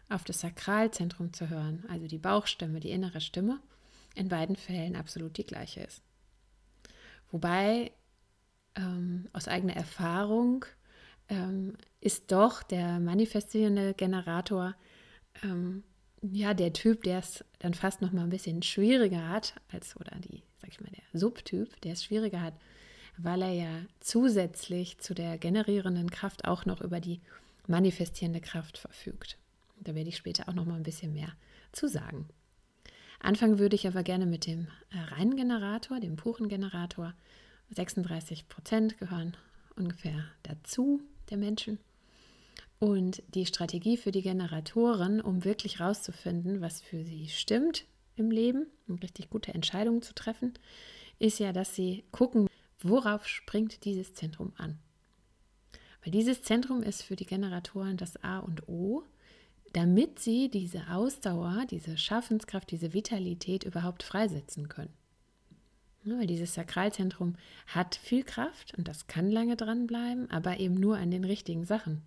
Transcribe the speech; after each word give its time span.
auf 0.09 0.23
das 0.23 0.41
Sakralzentrum 0.41 1.33
zu 1.33 1.49
hören, 1.49 1.85
also 1.89 2.07
die 2.07 2.17
Bauchstimme, 2.17 2.79
die 2.79 2.91
innere 2.91 3.21
Stimme, 3.21 3.59
in 4.15 4.29
beiden 4.29 4.55
Fällen 4.55 4.95
absolut 4.95 5.37
die 5.37 5.45
gleiche 5.45 5.81
ist. 5.81 6.01
Wobei 7.31 7.91
ähm, 8.75 9.27
aus 9.33 9.47
eigener 9.47 9.75
Erfahrung 9.75 10.65
ähm, 11.29 11.75
ist 11.99 12.31
doch 12.31 12.63
der 12.63 12.99
manifestierende 12.99 13.93
Generator 13.95 14.75
ähm, 15.41 15.83
ja, 16.31 16.53
der 16.53 16.73
Typ, 16.73 17.03
der 17.03 17.19
es 17.19 17.43
dann 17.59 17.73
fast 17.73 18.01
noch 18.01 18.11
mal 18.11 18.23
ein 18.23 18.29
bisschen 18.29 18.63
schwieriger 18.63 19.27
hat, 19.27 19.55
als, 19.71 19.95
oder 19.97 20.15
die, 20.19 20.41
sag 20.61 20.71
ich 20.71 20.79
mal, 20.79 20.89
der 20.91 21.19
Subtyp, 21.19 21.79
der 21.81 21.93
es 21.93 22.03
schwieriger 22.03 22.41
hat, 22.41 22.53
weil 23.17 23.41
er 23.41 23.51
ja 23.51 23.81
zusätzlich 23.99 24.97
zu 24.99 25.13
der 25.13 25.37
generierenden 25.37 26.09
Kraft 26.09 26.45
auch 26.45 26.65
noch 26.65 26.81
über 26.81 26.99
die 26.99 27.19
manifestierende 27.67 28.41
Kraft 28.41 28.77
verfügt. 28.77 29.37
Da 29.81 29.95
werde 29.95 30.09
ich 30.09 30.17
später 30.17 30.47
auch 30.47 30.53
noch 30.53 30.65
mal 30.65 30.75
ein 30.75 30.83
bisschen 30.83 31.13
mehr 31.13 31.33
zu 31.73 31.87
sagen. 31.87 32.27
Anfangen 33.19 33.59
würde 33.59 33.75
ich 33.75 33.87
aber 33.87 34.03
gerne 34.03 34.25
mit 34.25 34.45
dem 34.45 34.67
äh, 34.91 34.99
reinen 35.15 35.35
Generator, 35.35 35.99
dem 35.99 36.15
puren 36.15 36.47
Generator. 36.47 37.13
36 37.69 38.47
Prozent 38.47 38.97
gehören 38.97 39.35
ungefähr 39.75 40.25
dazu 40.43 41.01
der 41.29 41.37
Menschen. 41.37 41.79
Und 42.83 43.23
die 43.33 43.45
Strategie 43.45 43.95
für 43.95 44.11
die 44.11 44.21
Generatoren, 44.21 45.21
um 45.21 45.45
wirklich 45.45 45.79
rauszufinden, 45.79 46.59
was 46.59 46.81
für 46.81 47.05
sie 47.05 47.29
stimmt 47.29 47.85
im 48.17 48.29
Leben, 48.29 48.67
um 48.89 48.95
richtig 48.95 49.29
gute 49.29 49.53
Entscheidungen 49.53 50.01
zu 50.01 50.13
treffen, 50.13 50.51
ist 51.17 51.39
ja, 51.39 51.53
dass 51.53 51.75
sie 51.75 52.03
gucken, 52.11 52.49
worauf 52.81 53.25
springt 53.25 53.85
dieses 53.85 54.15
Zentrum 54.15 54.51
an. 54.57 54.79
Weil 56.03 56.11
dieses 56.11 56.43
Zentrum 56.43 56.83
ist 56.83 57.03
für 57.03 57.15
die 57.15 57.25
Generatoren 57.25 57.95
das 57.95 58.21
A 58.21 58.39
und 58.39 58.67
O, 58.67 59.03
damit 59.71 60.19
sie 60.19 60.49
diese 60.49 60.89
Ausdauer, 60.89 61.63
diese 61.71 61.97
Schaffenskraft, 61.97 62.69
diese 62.69 62.91
Vitalität 62.91 63.63
überhaupt 63.63 64.03
freisetzen 64.03 64.67
können. 64.67 64.93
Weil 66.03 66.27
dieses 66.27 66.53
Sakralzentrum 66.53 67.37
hat 67.65 67.95
viel 67.95 68.25
Kraft 68.25 68.77
und 68.77 68.89
das 68.89 69.07
kann 69.07 69.31
lange 69.31 69.55
dranbleiben, 69.55 70.29
aber 70.29 70.59
eben 70.59 70.75
nur 70.75 70.97
an 70.97 71.11
den 71.11 71.23
richtigen 71.23 71.63
Sachen. 71.63 72.01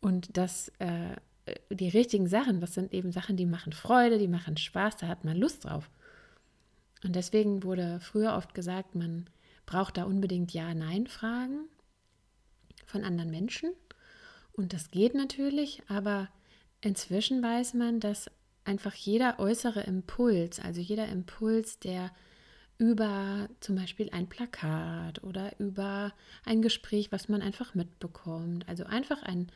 Und 0.00 0.36
das, 0.36 0.70
äh, 0.78 1.16
die 1.70 1.88
richtigen 1.88 2.28
Sachen, 2.28 2.60
das 2.60 2.74
sind 2.74 2.92
eben 2.92 3.12
Sachen, 3.12 3.36
die 3.36 3.46
machen 3.46 3.72
Freude, 3.72 4.18
die 4.18 4.28
machen 4.28 4.56
Spaß, 4.56 4.96
da 4.98 5.08
hat 5.08 5.24
man 5.24 5.36
Lust 5.36 5.64
drauf. 5.64 5.90
Und 7.04 7.14
deswegen 7.14 7.62
wurde 7.62 8.00
früher 8.00 8.34
oft 8.36 8.54
gesagt, 8.54 8.94
man 8.94 9.28
braucht 9.66 9.96
da 9.96 10.04
unbedingt 10.04 10.52
Ja-Nein-Fragen 10.52 11.68
von 12.86 13.04
anderen 13.04 13.30
Menschen. 13.30 13.72
Und 14.52 14.72
das 14.72 14.90
geht 14.90 15.14
natürlich, 15.14 15.82
aber 15.88 16.28
inzwischen 16.80 17.42
weiß 17.42 17.74
man, 17.74 18.00
dass 18.00 18.30
einfach 18.64 18.94
jeder 18.94 19.38
äußere 19.38 19.82
Impuls, 19.82 20.60
also 20.60 20.80
jeder 20.80 21.08
Impuls, 21.08 21.78
der 21.78 22.10
über 22.78 23.48
zum 23.60 23.76
Beispiel 23.76 24.08
ein 24.10 24.28
Plakat 24.28 25.22
oder 25.24 25.58
über 25.58 26.12
ein 26.44 26.62
Gespräch, 26.62 27.10
was 27.10 27.28
man 27.28 27.42
einfach 27.42 27.74
mitbekommt, 27.74 28.68
also 28.68 28.84
einfach 28.84 29.22
ein, 29.22 29.50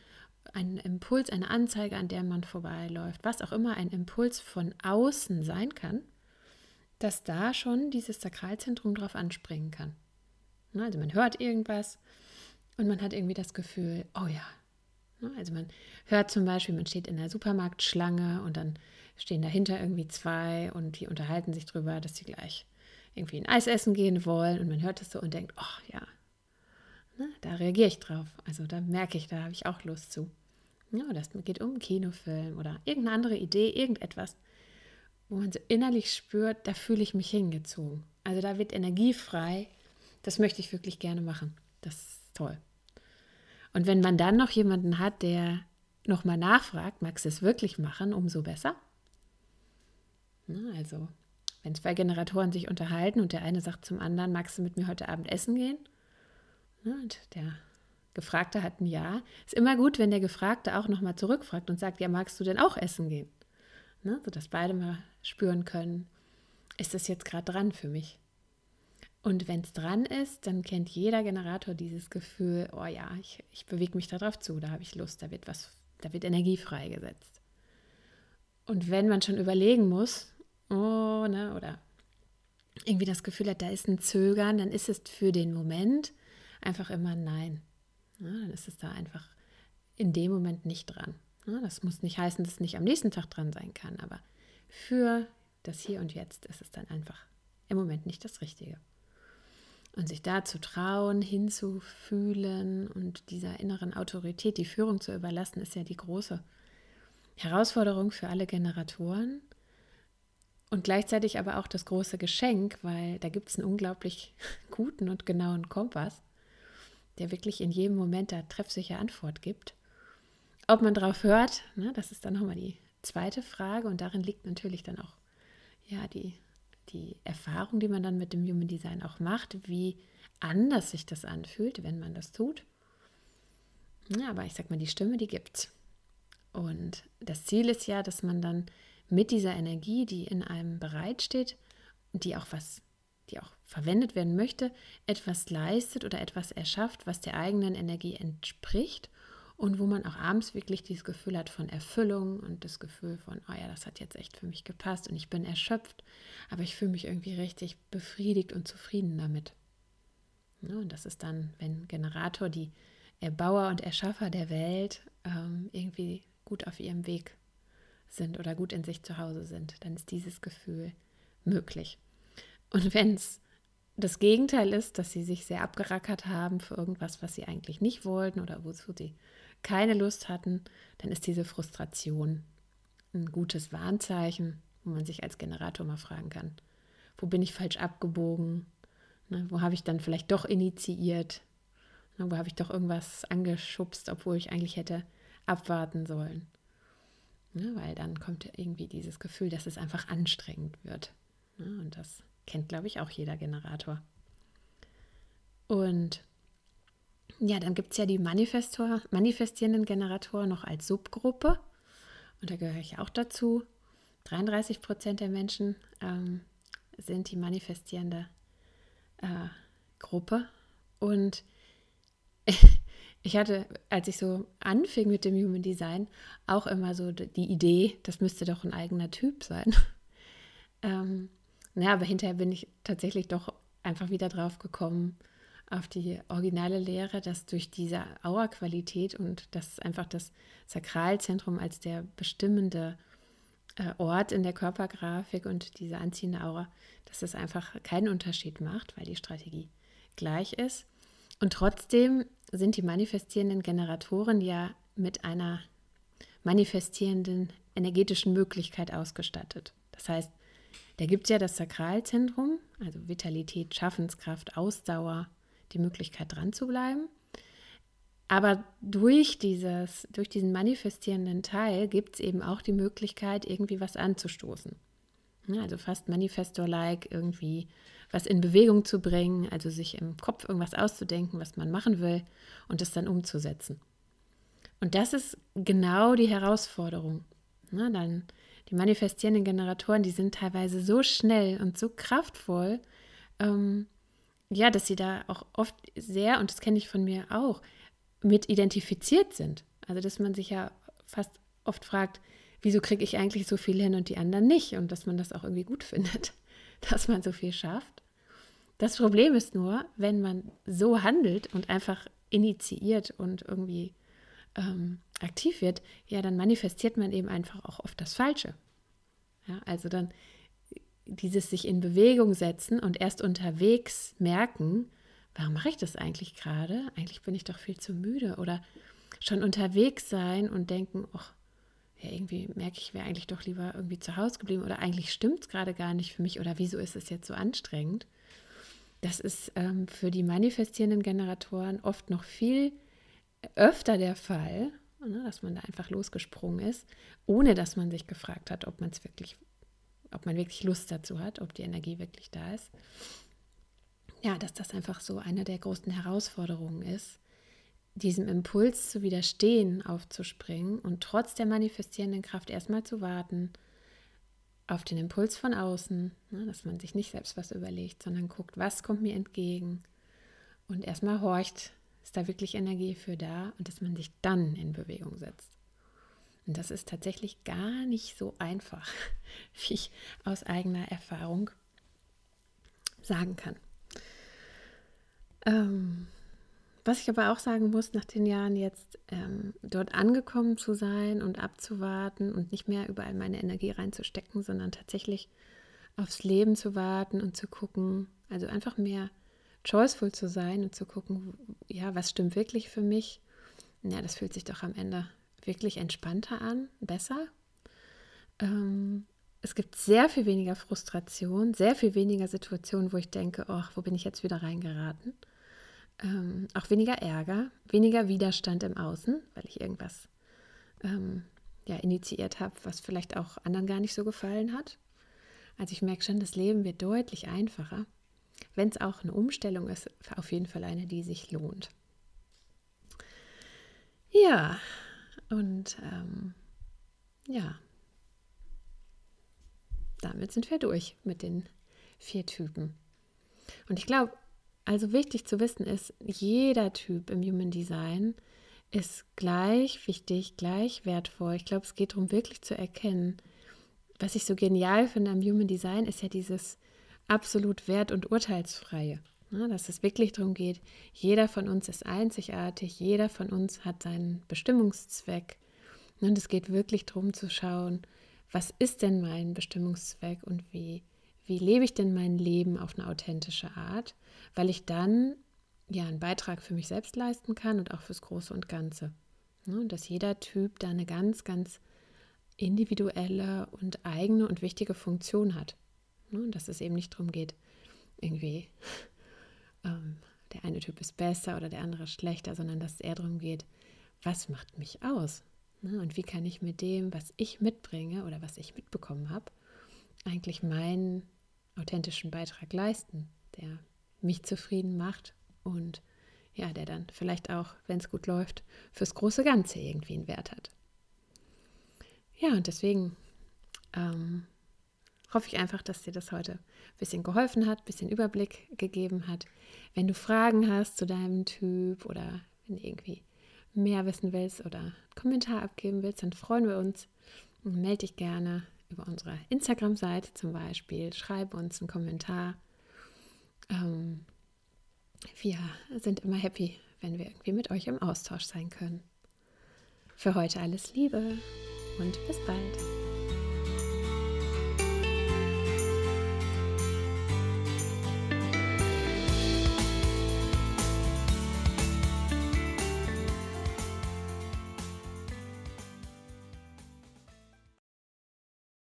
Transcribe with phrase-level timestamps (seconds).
[0.52, 5.44] ein Impuls, eine Anzeige, an der man vorbeiläuft, was auch immer ein Impuls von außen
[5.44, 6.02] sein kann,
[6.98, 9.94] dass da schon dieses Sakralzentrum drauf anspringen kann.
[10.74, 11.98] Also man hört irgendwas
[12.76, 14.44] und man hat irgendwie das Gefühl, oh ja.
[15.36, 15.68] Also man
[16.06, 18.78] hört zum Beispiel, man steht in der Supermarktschlange und dann
[19.16, 22.66] stehen dahinter irgendwie zwei und die unterhalten sich drüber, dass sie gleich
[23.14, 26.02] irgendwie ein Eis essen gehen wollen und man hört das so und denkt, oh ja,
[27.40, 28.26] da reagiere ich drauf.
[28.46, 30.30] Also da merke ich, da habe ich auch Lust zu.
[30.90, 34.36] Ja, das geht um Kinofilm oder irgendeine andere Idee, irgendetwas,
[35.28, 38.04] wo man so innerlich spürt, da fühle ich mich hingezogen.
[38.24, 39.68] Also da wird Energie frei.
[40.22, 41.54] Das möchte ich wirklich gerne machen.
[41.80, 42.58] Das ist toll.
[43.72, 45.60] Und wenn man dann noch jemanden hat, der
[46.06, 48.76] nochmal nachfragt, magst du es wirklich machen, umso besser.
[50.46, 51.08] Na, also,
[51.62, 54.86] wenn zwei Generatoren sich unterhalten und der eine sagt zum anderen, magst du mit mir
[54.88, 55.78] heute Abend essen gehen?
[56.84, 57.54] Na, und der
[58.14, 59.22] Gefragte hat ein Ja.
[59.46, 62.58] Ist immer gut, wenn der Gefragte auch nochmal zurückfragt und sagt, ja, magst du denn
[62.58, 63.28] auch essen gehen?
[64.02, 66.08] Ne, sodass beide mal spüren können,
[66.76, 68.18] ist das jetzt gerade dran für mich?
[69.22, 73.66] Und wenn es dran ist, dann kennt jeder Generator dieses Gefühl, oh ja, ich, ich
[73.66, 77.40] bewege mich darauf zu, da habe ich Lust, da wird was, da wird Energie freigesetzt.
[78.66, 80.32] Und wenn man schon überlegen muss,
[80.70, 81.78] oh, ne, oder
[82.84, 86.12] irgendwie das Gefühl hat, da ist ein Zögern, dann ist es für den Moment
[86.62, 87.60] einfach immer ein Nein.
[88.18, 89.28] Ja, dann ist es da einfach
[89.96, 91.14] in dem Moment nicht dran.
[91.46, 94.20] Ja, das muss nicht heißen, dass es nicht am nächsten Tag dran sein kann, aber
[94.68, 95.26] für
[95.64, 97.26] das Hier und Jetzt ist es dann einfach
[97.68, 98.78] im Moment nicht das Richtige.
[99.94, 105.74] Und sich da zu trauen, hinzufühlen und dieser inneren Autorität die Führung zu überlassen, ist
[105.74, 106.42] ja die große
[107.36, 109.42] Herausforderung für alle Generatoren.
[110.70, 114.32] Und gleichzeitig aber auch das große Geschenk, weil da gibt es einen unglaublich
[114.70, 116.22] guten und genauen Kompass,
[117.22, 119.74] der wirklich in jedem Moment da treffsicher Antwort gibt.
[120.66, 124.44] Ob man drauf hört, ne, das ist dann nochmal die zweite Frage und darin liegt
[124.44, 125.14] natürlich dann auch
[125.86, 126.34] ja die
[126.88, 129.96] die Erfahrung, die man dann mit dem Human Design auch macht, wie
[130.40, 132.64] anders sich das anfühlt, wenn man das tut.
[134.08, 135.70] Ja, aber ich sag mal, die Stimme, die gibt's.
[136.52, 138.66] Und das Ziel ist ja, dass man dann
[139.08, 141.56] mit dieser Energie, die in einem bereitsteht,
[142.12, 142.82] die auch was,
[143.32, 144.70] die auch verwendet werden möchte,
[145.06, 149.10] etwas leistet oder etwas erschafft, was der eigenen Energie entspricht
[149.56, 153.40] und wo man auch abends wirklich dieses Gefühl hat von Erfüllung und das Gefühl von,
[153.48, 156.04] oh ja, das hat jetzt echt für mich gepasst und ich bin erschöpft,
[156.50, 159.52] aber ich fühle mich irgendwie richtig befriedigt und zufrieden damit.
[160.62, 162.70] Ja, und das ist dann, wenn Generator, die
[163.20, 167.36] Erbauer und Erschaffer der Welt ähm, irgendwie gut auf ihrem Weg
[168.08, 170.92] sind oder gut in sich zu Hause sind, dann ist dieses Gefühl
[171.44, 171.98] möglich.
[172.72, 173.40] Und wenn es
[173.96, 178.04] das Gegenteil ist, dass sie sich sehr abgerackert haben für irgendwas, was sie eigentlich nicht
[178.04, 179.14] wollten oder wozu sie
[179.62, 180.62] keine Lust hatten,
[180.98, 182.42] dann ist diese Frustration
[183.14, 186.52] ein gutes Warnzeichen, wo man sich als Generator mal fragen kann,
[187.18, 188.66] wo bin ich falsch abgebogen?
[189.28, 191.42] Ne, wo habe ich dann vielleicht doch initiiert?
[192.18, 195.04] Ne, wo habe ich doch irgendwas angeschubst, obwohl ich eigentlich hätte
[195.46, 196.46] abwarten sollen?
[197.52, 201.12] Ne, weil dann kommt irgendwie dieses Gefühl, dass es einfach anstrengend wird.
[201.58, 204.02] Ne, und das kennt, glaube ich, auch jeder Generator.
[205.68, 206.22] Und
[207.38, 211.58] ja, dann gibt es ja die Manifestor, manifestierenden Generatoren noch als Subgruppe.
[212.40, 213.64] Und da gehöre ich auch dazu.
[214.24, 216.42] 33 Prozent der Menschen ähm,
[216.98, 218.28] sind die manifestierende
[219.18, 219.48] äh,
[219.98, 220.46] Gruppe.
[220.98, 221.42] Und
[223.22, 226.08] ich hatte, als ich so anfing mit dem Human Design,
[226.46, 229.74] auch immer so die Idee, das müsste doch ein eigener Typ sein.
[230.82, 231.28] ähm,
[231.74, 235.16] naja, aber hinterher bin ich tatsächlich doch einfach wieder drauf gekommen,
[235.70, 240.32] auf die originale Lehre, dass durch diese Aura-Qualität und dass einfach das
[240.66, 242.98] Sakralzentrum als der bestimmende
[243.76, 246.68] äh, Ort in der Körpergrafik und diese anziehende Aura,
[247.06, 249.70] dass es einfach keinen Unterschied macht, weil die Strategie
[250.16, 250.84] gleich ist.
[251.40, 255.60] Und trotzdem sind die manifestierenden Generatoren ja mit einer
[256.44, 259.72] manifestierenden energetischen Möglichkeit ausgestattet.
[259.92, 260.30] Das heißt,
[260.96, 265.28] da gibt es ja das Sakralzentrum, also Vitalität, Schaffenskraft, Ausdauer,
[265.72, 267.08] die Möglichkeit dran zu bleiben.
[268.28, 273.96] Aber durch, dieses, durch diesen manifestierenden Teil gibt es eben auch die Möglichkeit, irgendwie was
[273.96, 274.76] anzustoßen.
[275.60, 277.68] also fast Manifestor-like, irgendwie
[278.10, 282.22] was in Bewegung zu bringen, also sich im Kopf irgendwas auszudenken, was man machen will
[282.68, 283.80] und es dann umzusetzen.
[284.80, 287.24] Und das ist genau die Herausforderung.
[287.70, 288.24] Na, dann
[288.72, 292.80] die manifestierenden Generatoren, die sind teilweise so schnell und so kraftvoll,
[293.38, 293.86] ähm,
[294.50, 297.60] ja, dass sie da auch oft sehr, und das kenne ich von mir auch,
[298.22, 299.64] mit identifiziert sind.
[299.86, 300.70] Also, dass man sich ja
[301.06, 301.30] fast
[301.64, 302.20] oft fragt,
[302.62, 304.74] wieso kriege ich eigentlich so viel hin und die anderen nicht?
[304.74, 306.32] Und dass man das auch irgendwie gut findet,
[306.88, 308.02] dass man so viel schafft.
[308.78, 313.92] Das Problem ist nur, wenn man so handelt und einfach initiiert und irgendwie
[314.56, 318.54] ähm, aktiv wird, ja, dann manifestiert man eben einfach auch oft das Falsche.
[319.46, 320.12] Ja, also dann
[321.06, 324.88] dieses sich in Bewegung setzen und erst unterwegs merken,
[325.34, 326.86] warum mache ich das eigentlich gerade?
[326.96, 328.36] Eigentlich bin ich doch viel zu müde.
[328.36, 328.62] Oder
[329.20, 331.32] schon unterwegs sein und denken, ach,
[332.00, 334.62] ja, irgendwie merke ich, wäre eigentlich doch lieber irgendwie zu Hause geblieben.
[334.62, 336.40] Oder eigentlich stimmt es gerade gar nicht für mich.
[336.40, 338.06] Oder wieso ist es jetzt so anstrengend?
[339.00, 342.72] Das ist ähm, für die manifestierenden Generatoren oft noch viel
[343.56, 344.70] öfter der Fall,
[345.08, 346.86] ne, dass man da einfach losgesprungen ist,
[347.26, 349.36] ohne dass man sich gefragt hat, ob man es wirklich
[350.12, 352.70] ob man wirklich Lust dazu hat, ob die Energie wirklich da ist.
[354.22, 357.18] Ja, dass das einfach so eine der großen Herausforderungen ist,
[357.94, 363.52] diesem Impuls zu widerstehen, aufzuspringen und trotz der manifestierenden Kraft erstmal zu warten
[364.68, 368.56] auf den Impuls von außen, ne, dass man sich nicht selbst was überlegt, sondern guckt,
[368.56, 369.82] was kommt mir entgegen
[370.68, 374.72] und erstmal horcht, ist da wirklich Energie für da und dass man sich dann in
[374.72, 375.50] Bewegung setzt.
[376.46, 378.88] Und das ist tatsächlich gar nicht so einfach,
[379.66, 379.90] wie ich
[380.24, 381.50] aus eigener Erfahrung
[383.02, 383.56] sagen kann.
[385.44, 386.06] Ähm,
[386.84, 391.22] was ich aber auch sagen muss, nach den Jahren jetzt ähm, dort angekommen zu sein
[391.22, 395.28] und abzuwarten und nicht mehr überall meine Energie reinzustecken, sondern tatsächlich
[395.96, 399.10] aufs Leben zu warten und zu gucken, also einfach mehr
[399.64, 401.34] choiceful zu sein und zu gucken,
[401.68, 403.20] ja, was stimmt wirklich für mich?
[403.82, 405.08] Ja, das fühlt sich doch am Ende
[405.44, 407.26] wirklich entspannter an, besser.
[408.38, 409.06] Ähm,
[409.40, 413.82] es gibt sehr viel weniger Frustration, sehr viel weniger Situationen, wo ich denke, oh, wo
[413.82, 415.14] bin ich jetzt wieder reingeraten?
[416.02, 420.08] Ähm, auch weniger Ärger, weniger Widerstand im Außen, weil ich irgendwas
[420.84, 421.24] ähm,
[421.64, 424.78] ja, initiiert habe, was vielleicht auch anderen gar nicht so gefallen hat.
[425.58, 427.86] Also ich merke schon, das Leben wird deutlich einfacher,
[428.54, 431.70] wenn es auch eine Umstellung ist, auf jeden Fall eine, die sich lohnt.
[434.10, 434.58] Ja,
[435.30, 436.34] und ähm,
[437.26, 437.56] ja,
[440.00, 441.48] damit sind wir durch mit den
[441.98, 442.74] vier Typen.
[443.68, 444.12] Und ich glaube,
[444.64, 448.14] also wichtig zu wissen ist, jeder Typ im Human Design
[448.70, 451.34] ist gleich wichtig, gleich wertvoll.
[451.34, 453.16] Ich glaube, es geht darum, wirklich zu erkennen,
[453.98, 456.58] was ich so genial finde am Human Design, ist ja dieses
[457.12, 459.00] absolut wert- und urteilsfreie.
[459.30, 460.60] Ne, dass es wirklich darum geht,
[460.92, 465.38] jeder von uns ist einzigartig, jeder von uns hat seinen Bestimmungszweck.
[466.00, 467.80] Und es geht wirklich darum zu schauen,
[468.30, 470.82] was ist denn mein Bestimmungszweck und wie,
[471.24, 473.94] wie lebe ich denn mein Leben auf eine authentische Art,
[474.34, 475.14] weil ich dann
[475.70, 478.92] ja einen Beitrag für mich selbst leisten kann und auch fürs Große und Ganze.
[479.46, 481.58] Ne, und dass jeder Typ da eine ganz, ganz
[482.36, 485.56] individuelle und eigene und wichtige Funktion hat.
[486.12, 487.34] Ne, dass es eben nicht darum geht,
[488.00, 488.46] irgendwie
[489.64, 489.96] ähm,
[490.32, 493.46] der eine Typ ist besser oder der andere schlechter, sondern dass es eher darum geht,
[494.02, 495.24] was macht mich aus?
[495.62, 495.80] Ne?
[495.80, 499.32] Und wie kann ich mit dem, was ich mitbringe oder was ich mitbekommen habe,
[500.04, 501.08] eigentlich meinen
[501.56, 503.08] authentischen Beitrag leisten,
[503.40, 503.58] der
[504.02, 505.80] mich zufrieden macht und
[506.34, 510.30] ja, der dann vielleicht auch, wenn es gut läuft, fürs große Ganze irgendwie einen Wert
[510.32, 510.50] hat.
[512.18, 512.96] Ja, und deswegen
[513.74, 514.26] ähm,
[515.12, 519.06] hoffe ich einfach, dass dir das heute ein bisschen geholfen hat, ein bisschen Überblick gegeben
[519.08, 519.26] hat.
[519.74, 523.02] Wenn du Fragen hast zu deinem Typ oder wenn du irgendwie
[523.54, 526.88] mehr wissen willst oder einen Kommentar abgeben willst, dann freuen wir uns.
[527.44, 530.92] Melde dich gerne über unsere Instagram-Seite zum Beispiel.
[530.92, 532.34] Schreib uns einen Kommentar.
[533.50, 534.06] Ähm,
[535.20, 535.38] wir
[535.80, 538.82] sind immer happy, wenn wir irgendwie mit euch im Austausch sein können.
[539.96, 541.18] Für heute alles Liebe
[541.78, 542.81] und bis bald.